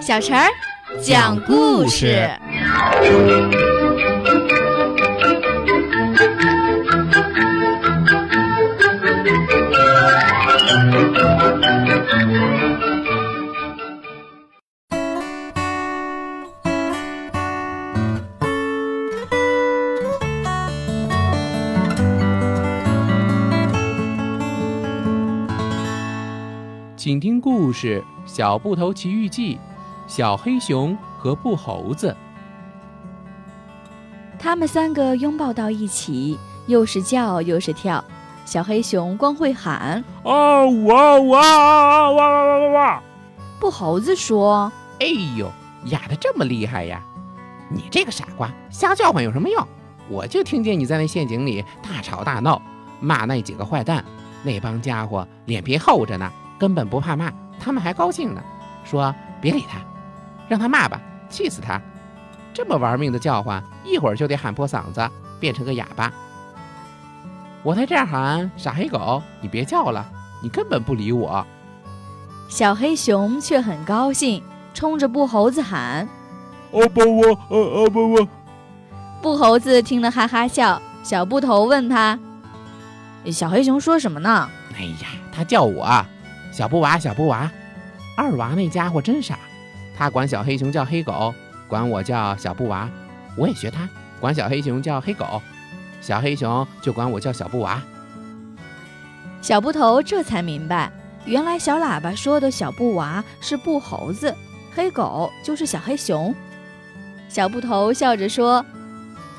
[0.00, 0.48] 小陈儿
[1.02, 2.28] 讲故事。
[27.04, 29.56] 请听故事《小布头奇遇记》：
[30.06, 32.16] 小黑熊和布猴子。
[34.38, 38.02] 他们三个拥抱到一起，又是叫又是跳。
[38.46, 43.02] 小黑熊光会喊啊哇哇哇哇哇哇！
[43.60, 45.52] 布猴子说：“哎呦，
[45.90, 47.02] 哑的这么厉害呀！
[47.68, 49.68] 你这个傻瓜，瞎叫唤有什么用？
[50.08, 52.62] 我就听见你在那陷阱里大吵大闹，
[52.98, 54.02] 骂那几个坏蛋。
[54.42, 56.32] 那帮家伙脸皮厚着呢。”
[56.64, 58.42] 根本不怕骂，他们还高兴呢，
[58.86, 59.80] 说别理他，
[60.48, 60.98] 让他骂吧，
[61.28, 61.78] 气死他！
[62.54, 65.06] 这么玩命的叫唤，一会儿就得喊破嗓子，
[65.38, 66.10] 变成个哑巴。
[67.62, 70.10] 我在这儿喊傻黑狗，你别叫了，
[70.42, 71.46] 你根本不理我。
[72.48, 76.08] 小黑熊却很高兴，冲着布猴子喊
[76.72, 78.26] ：“阿巴我，阿阿巴我！”
[79.20, 80.80] 布猴子听了哈哈笑。
[81.02, 82.18] 小布头问他
[83.30, 86.02] ：“小黑熊说什么呢？”哎呀，他叫我。
[86.54, 87.50] 小布娃，小布娃，
[88.16, 89.36] 二娃那家伙真傻，
[89.98, 91.34] 他管小黑熊叫黑狗，
[91.66, 92.88] 管我叫小布娃，
[93.36, 93.88] 我也学他，
[94.20, 95.42] 管小黑熊叫黑狗，
[96.00, 97.82] 小黑熊就管我叫小布娃。
[99.42, 100.92] 小布头这才明白，
[101.24, 104.32] 原来小喇叭说的小布娃是布猴子，
[104.76, 106.32] 黑狗就是小黑熊。
[107.28, 108.64] 小布头笑着说：“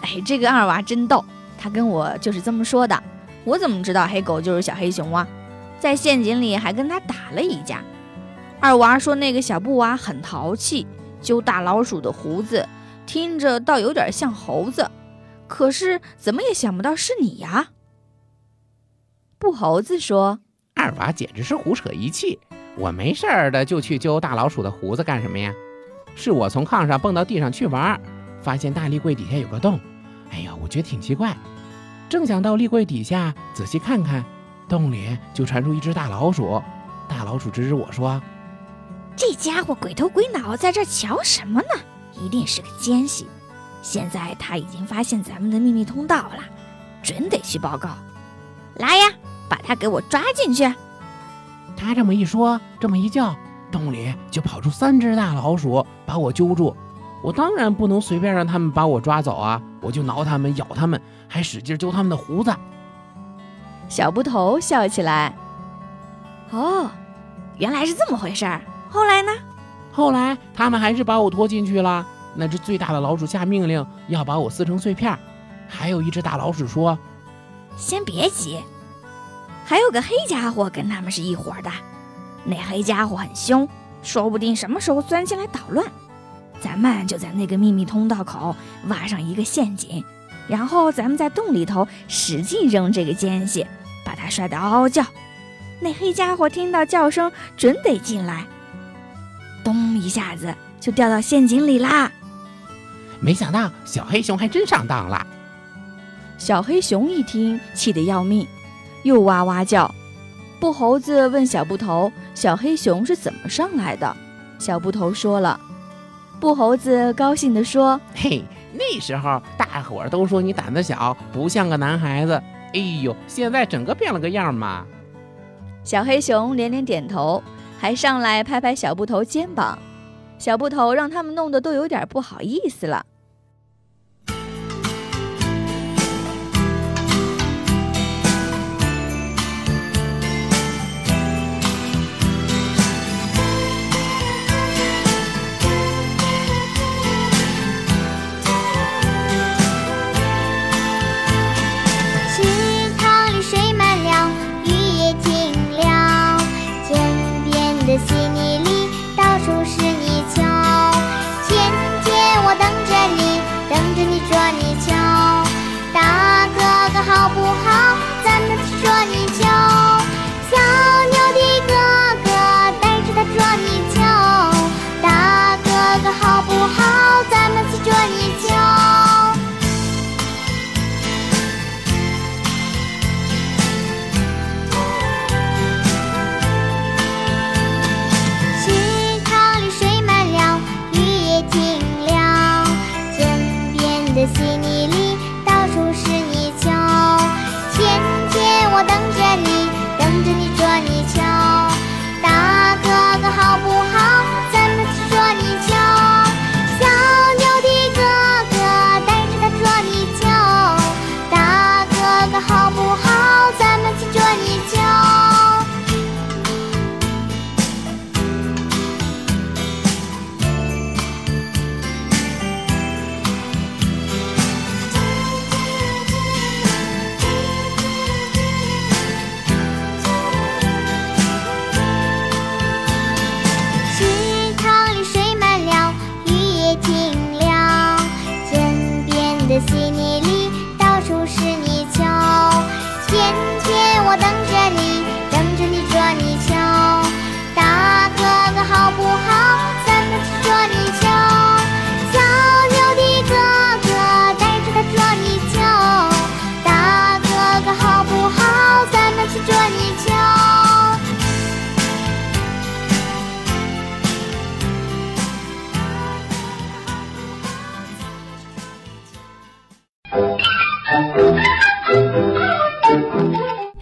[0.00, 1.22] 哎，这个二娃真逗，
[1.58, 3.02] 他跟我就是这么说的，
[3.44, 5.28] 我怎么知道黑狗就是小黑熊啊？”
[5.82, 7.82] 在陷阱里还跟他打了一架。
[8.60, 10.86] 二娃说那个小布娃很淘气，
[11.20, 12.68] 揪大老鼠的胡子，
[13.04, 14.88] 听着倒有点像猴子，
[15.48, 17.70] 可是怎么也想不到是你呀。
[19.40, 20.38] 布猴子说
[20.76, 22.38] ：“二娃简直是胡扯一气，
[22.76, 25.52] 我没事儿的就去揪大老鼠的胡子干什么呀？
[26.14, 28.00] 是我从炕上蹦到地上去玩，
[28.40, 29.80] 发现大立柜底下有个洞，
[30.30, 31.36] 哎呀，我觉得挺奇怪，
[32.08, 34.24] 正想到立柜底下仔细看看。”
[34.68, 36.62] 洞里就传出一只大老鼠，
[37.08, 38.20] 大老鼠指指我说
[39.16, 41.68] ：“这家伙鬼头鬼脑，在这瞧什么呢？
[42.20, 43.26] 一定是个奸细。
[43.82, 46.38] 现在他已经发现咱们的秘密通道了，
[47.02, 47.90] 准得去报告。
[48.76, 49.04] 来呀，
[49.48, 50.72] 把他给我抓进去！”
[51.76, 53.34] 他这么一说，这么一叫，
[53.70, 56.74] 洞里就跑出三只大老鼠，把我揪住。
[57.22, 59.60] 我当然不能随便让他们把我抓走啊！
[59.80, 62.54] 我就挠他们，咬他们，还使劲揪他们的胡子。
[63.92, 65.34] 小布头笑起来。
[66.50, 66.90] 哦，
[67.58, 68.62] 原来是这么回事儿。
[68.88, 69.30] 后来呢？
[69.92, 72.06] 后来他们还是把我拖进去了。
[72.34, 75.14] 那只最大的老鼠下命令要把我撕成碎片。
[75.68, 76.98] 还有一只大老鼠说
[77.76, 78.58] ：“先别急，
[79.66, 81.70] 还有个黑家伙跟他们是一伙的。
[82.44, 83.68] 那黑家伙很凶，
[84.02, 85.86] 说不定什么时候钻进来捣乱。
[86.62, 88.56] 咱们就在那个秘密通道口
[88.88, 90.02] 挖上一个陷阱，
[90.48, 93.66] 然后咱们在洞里头使劲扔这个奸细。”
[94.04, 95.04] 把他摔得嗷嗷叫，
[95.80, 98.44] 那黑家伙听到叫声准得进来，
[99.64, 102.10] 咚一下子就掉到陷阱里啦。
[103.20, 105.26] 没想到小黑熊还真上当了。
[106.38, 108.46] 小黑熊一听，气得要命，
[109.04, 109.92] 又哇哇叫。
[110.58, 114.16] 布猴子问小布头：“小黑熊是怎么上来的？”
[114.58, 115.58] 小布头说了。
[116.40, 122.42] 布猴子高兴地说：“嘿，那时候大伙儿都说你胆子小，不像个男孩子。”
[122.74, 124.86] 哎呦，现在整个变了个样嘛！
[125.84, 127.42] 小黑熊连连点头，
[127.78, 129.78] 还上来拍拍小布头肩膀。
[130.38, 133.04] 小布头让他们弄得都有点不好意思了。
[176.68, 177.01] how